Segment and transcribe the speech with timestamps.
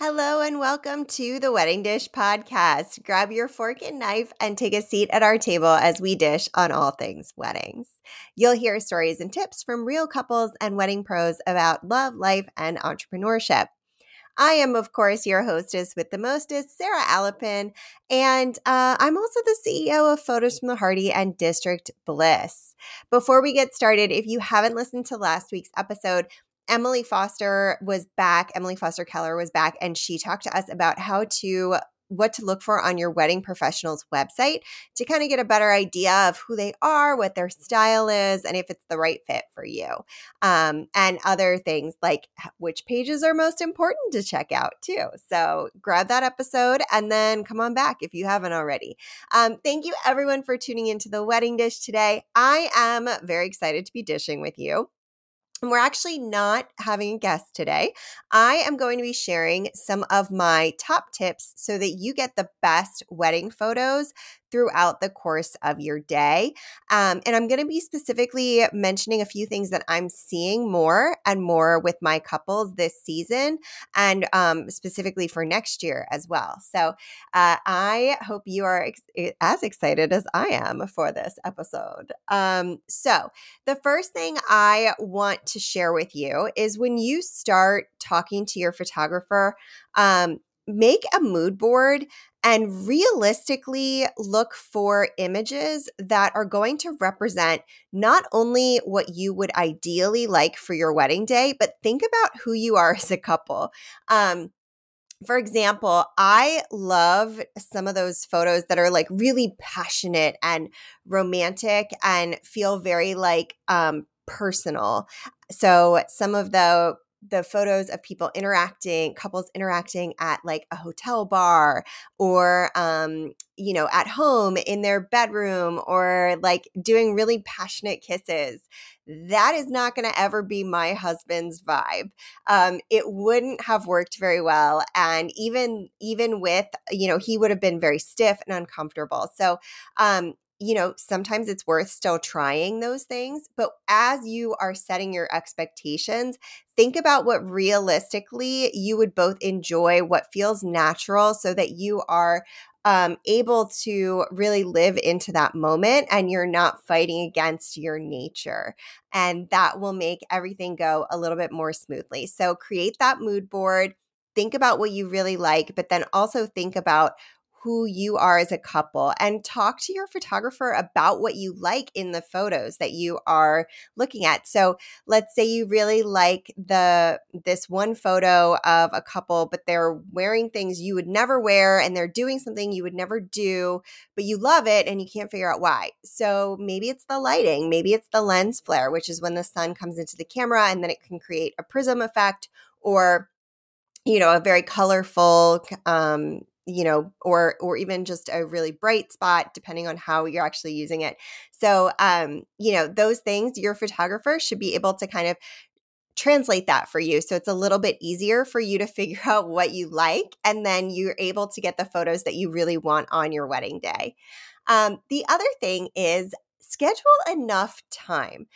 [0.00, 3.02] Hello and welcome to the Wedding Dish Podcast.
[3.02, 6.48] Grab your fork and knife and take a seat at our table as we dish
[6.54, 7.88] on all things weddings.
[8.36, 12.78] You'll hear stories and tips from real couples and wedding pros about love, life, and
[12.78, 13.66] entrepreneurship.
[14.36, 17.72] I am, of course, your hostess with the mostest, Sarah Alapin,
[18.08, 22.76] and uh, I'm also the CEO of Photos from the Harty and District Bliss.
[23.10, 26.26] Before we get started, if you haven't listened to last week's episode,
[26.68, 28.50] Emily Foster was back.
[28.54, 31.76] Emily Foster Keller was back, and she talked to us about how to
[32.08, 34.60] what to look for on your wedding professional's website
[34.96, 38.44] to kind of get a better idea of who they are, what their style is,
[38.44, 39.88] and if it's the right fit for you.
[40.42, 42.28] Um, and other things like
[42.58, 45.04] which pages are most important to check out, too.
[45.30, 48.96] So grab that episode and then come on back if you haven't already.
[49.34, 52.24] Um, thank you, everyone, for tuning into the wedding dish today.
[52.34, 54.88] I am very excited to be dishing with you.
[55.60, 57.92] And we're actually not having a guest today.
[58.30, 62.36] I am going to be sharing some of my top tips so that you get
[62.36, 64.12] the best wedding photos
[64.50, 66.54] throughout the course of your day.
[66.90, 71.16] Um, and I'm going to be specifically mentioning a few things that I'm seeing more
[71.26, 73.58] and more with my couples this season
[73.94, 76.60] and um, specifically for next year as well.
[76.60, 76.94] So
[77.34, 82.12] uh, I hope you are ex- as excited as I am for this episode.
[82.28, 83.30] Um, so
[83.66, 88.58] the first thing I want to share with you is when you start talking to
[88.58, 89.54] your photographer,
[89.94, 90.38] um,
[90.68, 92.06] make a mood board
[92.44, 99.52] and realistically look for images that are going to represent not only what you would
[99.56, 103.70] ideally like for your wedding day, but think about who you are as a couple.
[104.08, 104.50] Um,
[105.26, 110.68] for example, I love some of those photos that are like really passionate and
[111.06, 115.08] romantic and feel very like um, personal.
[115.50, 116.94] So some of the
[117.26, 121.84] the photos of people interacting, couples interacting at like a hotel bar
[122.18, 128.60] or, um, you know, at home in their bedroom or like doing really passionate kisses.
[129.06, 132.10] That is not going to ever be my husband's vibe.
[132.46, 137.50] Um, it wouldn't have worked very well, and even even with you know he would
[137.50, 139.30] have been very stiff and uncomfortable.
[139.34, 139.58] So
[139.96, 143.48] um, you know, sometimes it's worth still trying those things.
[143.56, 146.36] But as you are setting your expectations,
[146.76, 152.44] think about what realistically you would both enjoy, what feels natural, so that you are
[152.84, 158.74] um, able to really live into that moment and you're not fighting against your nature.
[159.12, 162.26] And that will make everything go a little bit more smoothly.
[162.26, 163.94] So create that mood board.
[164.34, 167.12] Think about what you really like, but then also think about
[167.62, 171.90] who you are as a couple and talk to your photographer about what you like
[171.94, 174.46] in the photos that you are looking at.
[174.46, 180.00] So, let's say you really like the this one photo of a couple but they're
[180.12, 183.82] wearing things you would never wear and they're doing something you would never do,
[184.14, 185.90] but you love it and you can't figure out why.
[186.04, 189.74] So, maybe it's the lighting, maybe it's the lens flare, which is when the sun
[189.74, 192.48] comes into the camera and then it can create a prism effect
[192.80, 193.28] or
[194.04, 199.10] you know a very colorful um, you know or or even just a really bright
[199.10, 201.16] spot depending on how you're actually using it.
[201.50, 205.36] So um you know those things your photographer should be able to kind of
[206.14, 207.20] translate that for you.
[207.20, 210.66] So it's a little bit easier for you to figure out what you like and
[210.66, 214.14] then you're able to get the photos that you really want on your wedding day.
[214.66, 218.46] Um, the other thing is schedule enough time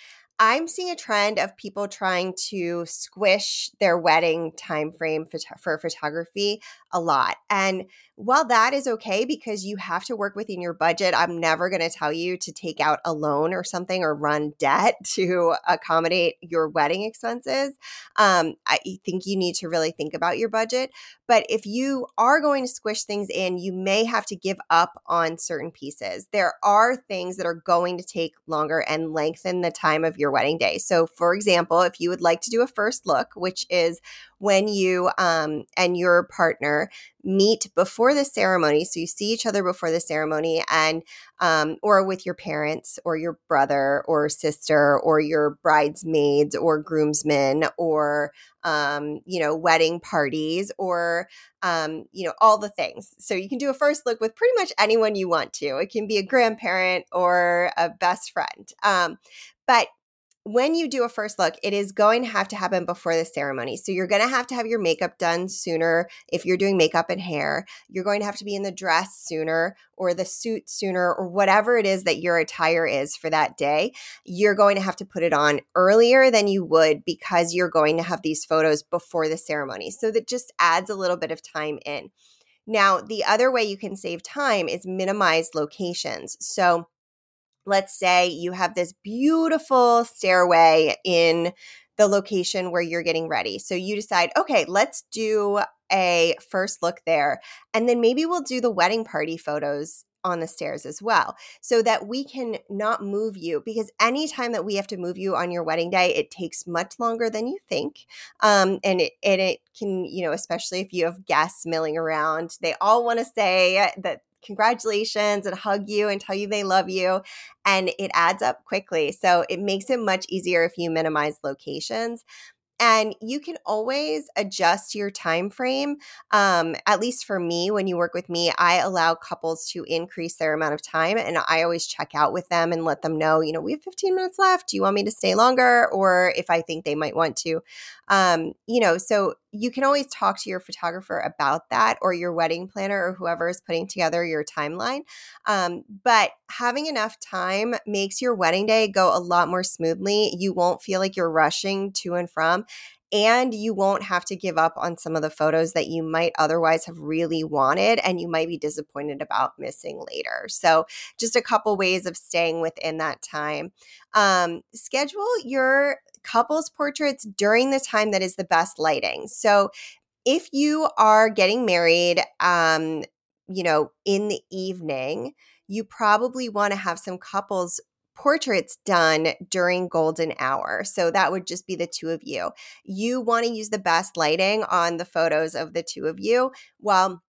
[0.44, 5.78] I'm seeing a trend of people trying to squish their wedding time frame for, for
[5.78, 6.60] photography
[6.92, 7.36] a lot.
[7.48, 7.84] And
[8.16, 11.80] while that is okay because you have to work within your budget, I'm never going
[11.80, 16.34] to tell you to take out a loan or something or run debt to accommodate
[16.40, 17.76] your wedding expenses.
[18.16, 20.90] Um, I think you need to really think about your budget.
[21.32, 25.00] But if you are going to squish things in, you may have to give up
[25.06, 26.28] on certain pieces.
[26.30, 30.30] There are things that are going to take longer and lengthen the time of your
[30.30, 30.76] wedding day.
[30.76, 33.98] So, for example, if you would like to do a first look, which is
[34.40, 36.90] when you um, and your partner
[37.24, 38.84] meet before the ceremony.
[38.84, 41.02] So you see each other before the ceremony, and
[41.38, 47.66] um, or with your parents, or your brother, or sister, or your bridesmaids, or groomsmen,
[47.78, 48.32] or
[48.64, 51.28] um, you know, wedding parties, or
[51.62, 53.14] um, you know, all the things.
[53.18, 55.78] So you can do a first look with pretty much anyone you want to.
[55.78, 58.72] It can be a grandparent or a best friend.
[58.82, 59.18] Um,
[59.66, 59.88] but
[60.44, 63.24] when you do a first look, it is going to have to happen before the
[63.24, 63.76] ceremony.
[63.76, 67.10] So you're going to have to have your makeup done sooner if you're doing makeup
[67.10, 67.64] and hair.
[67.88, 71.28] You're going to have to be in the dress sooner or the suit sooner or
[71.28, 73.92] whatever it is that your attire is for that day.
[74.24, 77.96] You're going to have to put it on earlier than you would because you're going
[77.98, 79.92] to have these photos before the ceremony.
[79.92, 82.10] So that just adds a little bit of time in.
[82.66, 86.36] Now, the other way you can save time is minimize locations.
[86.40, 86.88] So
[87.66, 91.52] let's say you have this beautiful stairway in
[91.98, 93.58] the location where you're getting ready.
[93.58, 95.60] So you decide, okay, let's do
[95.92, 97.40] a first look there.
[97.74, 101.82] And then maybe we'll do the wedding party photos on the stairs as well so
[101.82, 105.50] that we can not move you because anytime that we have to move you on
[105.50, 108.06] your wedding day it takes much longer than you think
[108.40, 112.56] um, and it and it can you know especially if you have guests milling around
[112.60, 116.88] they all want to say that congratulations and hug you and tell you they love
[116.88, 117.22] you
[117.64, 119.12] and it adds up quickly.
[119.12, 122.24] So it makes it much easier if you minimize locations
[122.80, 125.96] and you can always adjust your time frame
[126.32, 130.36] um, at least for me when you work with me i allow couples to increase
[130.36, 133.40] their amount of time and i always check out with them and let them know
[133.40, 134.68] you know we have 15 minutes left.
[134.68, 135.88] Do you want me to stay longer?
[135.92, 137.60] or if i think they might want to.
[138.08, 142.32] Um, you know so you can always talk to your photographer about that or your
[142.32, 145.00] wedding planner or whoever is putting together your timeline.
[145.46, 150.34] Um, but having enough time makes your wedding day go a lot more smoothly.
[150.38, 152.64] You won't feel like you're rushing to and from.
[153.14, 156.32] And you won't have to give up on some of the photos that you might
[156.38, 160.46] otherwise have really wanted and you might be disappointed about missing later.
[160.48, 160.86] So,
[161.20, 163.72] just a couple ways of staying within that time.
[164.14, 169.28] Um, schedule your couples portraits during the time that is the best lighting.
[169.28, 169.70] So
[170.24, 173.04] if you are getting married, um,
[173.48, 175.34] you know, in the evening,
[175.68, 177.80] you probably want to have some couples
[178.14, 180.84] portraits done during golden hour.
[180.84, 182.50] So that would just be the two of you.
[182.84, 186.52] You want to use the best lighting on the photos of the two of you
[186.78, 187.22] while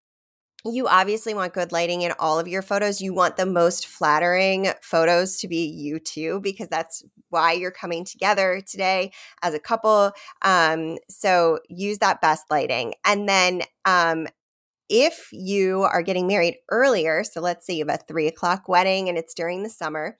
[0.65, 3.01] you obviously want good lighting in all of your photos.
[3.01, 8.05] You want the most flattering photos to be you too, because that's why you're coming
[8.05, 9.11] together today
[9.41, 10.11] as a couple.
[10.41, 12.93] Um, so use that best lighting.
[13.05, 14.27] And then um,
[14.89, 19.09] if you are getting married earlier, so let's say you have a three o'clock wedding
[19.09, 20.17] and it's during the summer,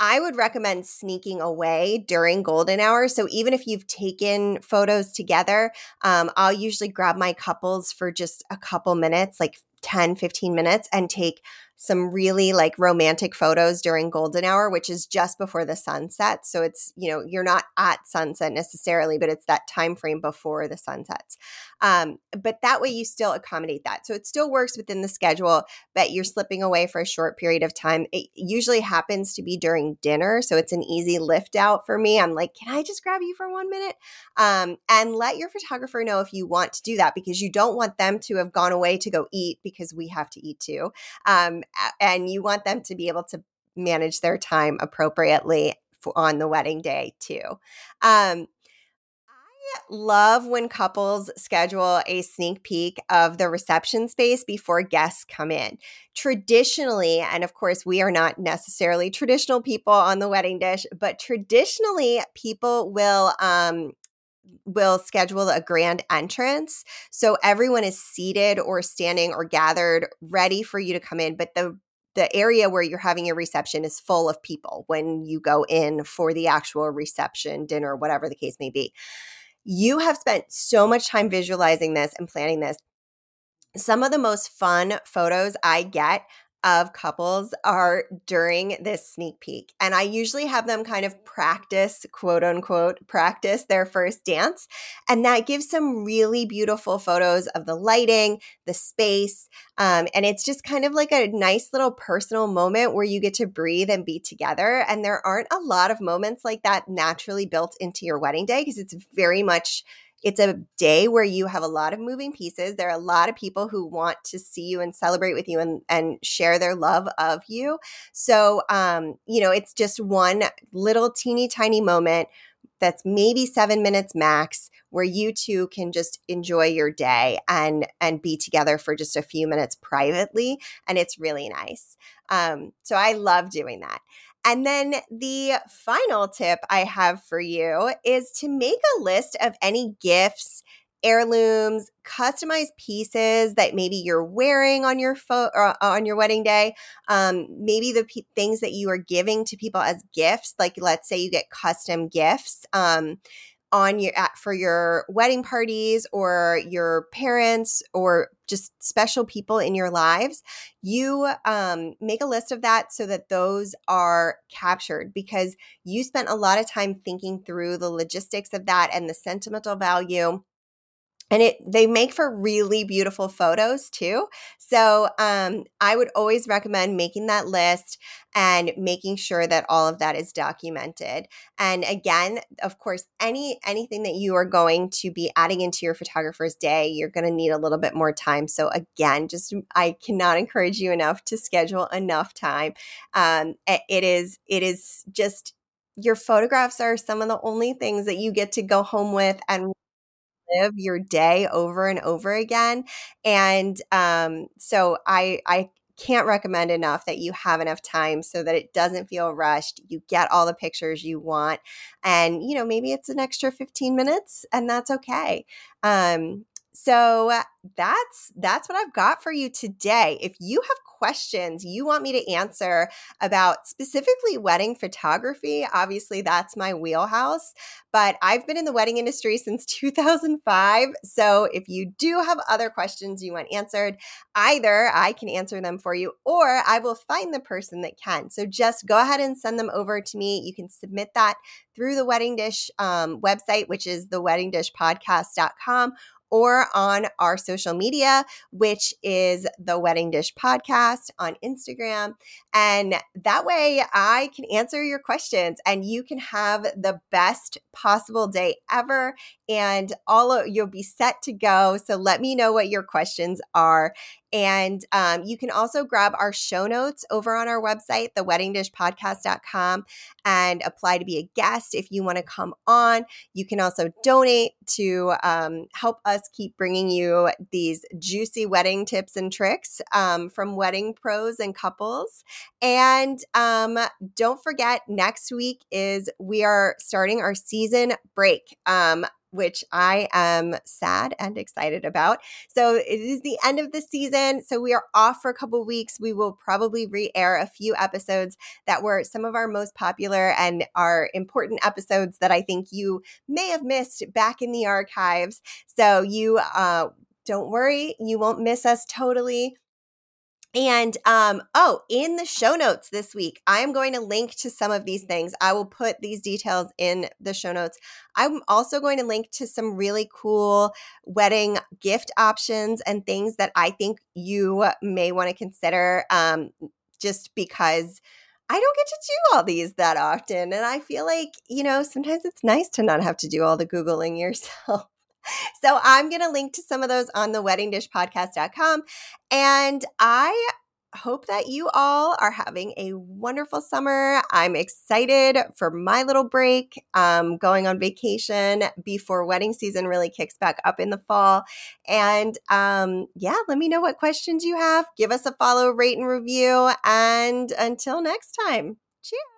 [0.00, 3.08] I would recommend sneaking away during golden hour.
[3.08, 8.44] So even if you've taken photos together, um, I'll usually grab my couples for just
[8.50, 11.42] a couple minutes, like 10, 15 minutes, and take
[11.76, 16.46] some really like romantic photos during golden hour which is just before the sunset.
[16.46, 20.68] So it's you know you're not at sunset necessarily but it's that time frame before
[20.68, 21.36] the sun sets
[21.80, 24.06] um, but that way you still accommodate that.
[24.06, 27.62] So it still works within the schedule but you're slipping away for a short period
[27.62, 28.06] of time.
[28.12, 32.20] It usually happens to be during dinner so it's an easy lift out for me.
[32.20, 33.96] I'm like can i just grab you for one minute?
[34.36, 37.76] Um, and let your photographer know if you want to do that because you don't
[37.76, 40.92] want them to have gone away to go eat because we have to eat too.
[41.26, 41.63] Um,
[42.00, 43.42] and you want them to be able to
[43.76, 47.40] manage their time appropriately for, on the wedding day too.
[48.02, 48.46] Um,
[49.28, 55.50] I love when couples schedule a sneak peek of the reception space before guests come
[55.50, 55.78] in.
[56.14, 61.18] Traditionally, and of course, we are not necessarily traditional people on the wedding dish, but
[61.18, 63.92] traditionally, people will um,
[64.64, 66.84] will schedule a grand entrance.
[67.10, 71.54] So everyone is seated or standing or gathered ready for you to come in, but
[71.54, 71.78] the
[72.14, 76.04] the area where you're having your reception is full of people when you go in
[76.04, 78.92] for the actual reception, dinner, whatever the case may be.
[79.64, 82.76] You have spent so much time visualizing this and planning this.
[83.76, 86.24] Some of the most fun photos I get
[86.64, 89.74] of couples are during this sneak peek.
[89.80, 94.66] And I usually have them kind of practice, quote unquote, practice their first dance.
[95.08, 99.48] And that gives some really beautiful photos of the lighting, the space.
[99.76, 103.34] Um, and it's just kind of like a nice little personal moment where you get
[103.34, 104.84] to breathe and be together.
[104.88, 108.62] And there aren't a lot of moments like that naturally built into your wedding day
[108.62, 109.84] because it's very much
[110.24, 112.76] it's a day where you have a lot of moving pieces.
[112.76, 115.60] There are a lot of people who want to see you and celebrate with you
[115.60, 117.78] and, and share their love of you.
[118.12, 122.28] So, um, you know, it's just one little teeny tiny moment
[122.80, 128.20] that's maybe seven minutes max where you two can just enjoy your day and and
[128.20, 131.96] be together for just a few minutes privately and it's really nice
[132.30, 134.00] um, so i love doing that
[134.44, 139.54] and then the final tip I have for you is to make a list of
[139.62, 140.62] any gifts
[141.02, 146.74] heirlooms, customized pieces that maybe you're wearing on your fo- uh, on your wedding day.
[147.08, 151.06] Um, maybe the p- things that you are giving to people as gifts, like let's
[151.06, 152.64] say you get custom gifts.
[152.72, 153.18] Um,
[153.74, 159.74] on your at, for your wedding parties or your parents or just special people in
[159.74, 160.44] your lives
[160.80, 166.28] you um, make a list of that so that those are captured because you spent
[166.28, 170.40] a lot of time thinking through the logistics of that and the sentimental value
[171.30, 174.26] and it they make for really beautiful photos too.
[174.58, 177.98] So um, i would always recommend making that list
[178.34, 181.26] and making sure that all of that is documented.
[181.58, 185.94] And again of course any anything that you are going to be adding into your
[185.94, 188.48] photographer's day you're going to need a little bit more time.
[188.48, 192.74] So again just i cannot encourage you enough to schedule enough time.
[193.14, 195.54] Um, it is it is just
[195.96, 199.40] your photographs are some of the only things that you get to go home with
[199.48, 199.72] and
[200.54, 202.84] live your day over and over again.
[203.24, 208.54] And um, so I, I can't recommend enough that you have enough time so that
[208.56, 209.80] it doesn't feel rushed.
[209.88, 211.60] You get all the pictures you want.
[212.02, 215.46] And, you know, maybe it's an extra 15 minutes and that's okay.
[215.82, 216.44] Um,
[216.74, 217.40] so
[217.76, 220.18] that's that's what I've got for you today.
[220.20, 222.88] If you have questions you want me to answer
[223.20, 227.52] about specifically wedding photography, obviously that's my wheelhouse,
[227.92, 230.88] but I've been in the wedding industry since 2005.
[231.04, 233.96] So if you do have other questions you want answered,
[234.34, 238.30] either I can answer them for you or I will find the person that can.
[238.30, 240.42] So just go ahead and send them over to me.
[240.44, 241.34] You can submit that
[241.74, 245.92] through the Wedding Dish um, website, which is theweddingdishpodcast.com
[246.34, 252.14] or on our social media, which is the Wedding Dish Podcast on Instagram.
[252.52, 258.26] And that way I can answer your questions and you can have the best possible
[258.26, 259.14] day ever.
[259.48, 261.76] And all of, you'll be set to go.
[261.76, 263.94] So let me know what your questions are.
[264.34, 269.86] And um, you can also grab our show notes over on our website, theweddingdishpodcast.com,
[270.24, 273.04] and apply to be a guest if you want to come on.
[273.32, 279.16] You can also donate to um, help us keep bringing you these juicy wedding tips
[279.16, 282.24] and tricks um, from wedding pros and couples.
[282.62, 283.78] And um,
[284.16, 288.56] don't forget, next week is we are starting our season break.
[288.66, 292.18] Um, which I am sad and excited about.
[292.48, 294.42] So it is the end of the season.
[294.42, 295.98] So we are off for a couple weeks.
[296.00, 298.36] We will probably re air a few episodes
[298.66, 303.02] that were some of our most popular and are important episodes that I think you
[303.28, 305.42] may have missed back in the archives.
[305.66, 306.88] So you, uh,
[307.26, 309.56] don't worry, you won't miss us totally.
[310.54, 314.70] And um, oh, in the show notes this week, I'm going to link to some
[314.70, 315.34] of these things.
[315.40, 317.78] I will put these details in the show notes.
[318.14, 320.72] I'm also going to link to some really cool
[321.04, 326.50] wedding gift options and things that I think you may want to consider um,
[327.00, 328.00] just because.
[328.50, 330.52] I don't get to do all these that often.
[330.52, 333.56] And I feel like, you know, sometimes it's nice to not have to do all
[333.56, 334.86] the Googling yourself.
[335.62, 338.82] So I'm going to link to some of those on the weddingdishpodcast.com.
[339.30, 340.50] And I
[340.96, 344.22] hope that you all are having a wonderful summer.
[344.30, 350.36] I'm excited for my little break, um, going on vacation before wedding season really kicks
[350.38, 351.44] back up in the fall.
[351.88, 354.86] And um, yeah, let me know what questions you have.
[354.96, 356.70] Give us a follow, rate, and review.
[356.84, 359.33] And until next time, cheers.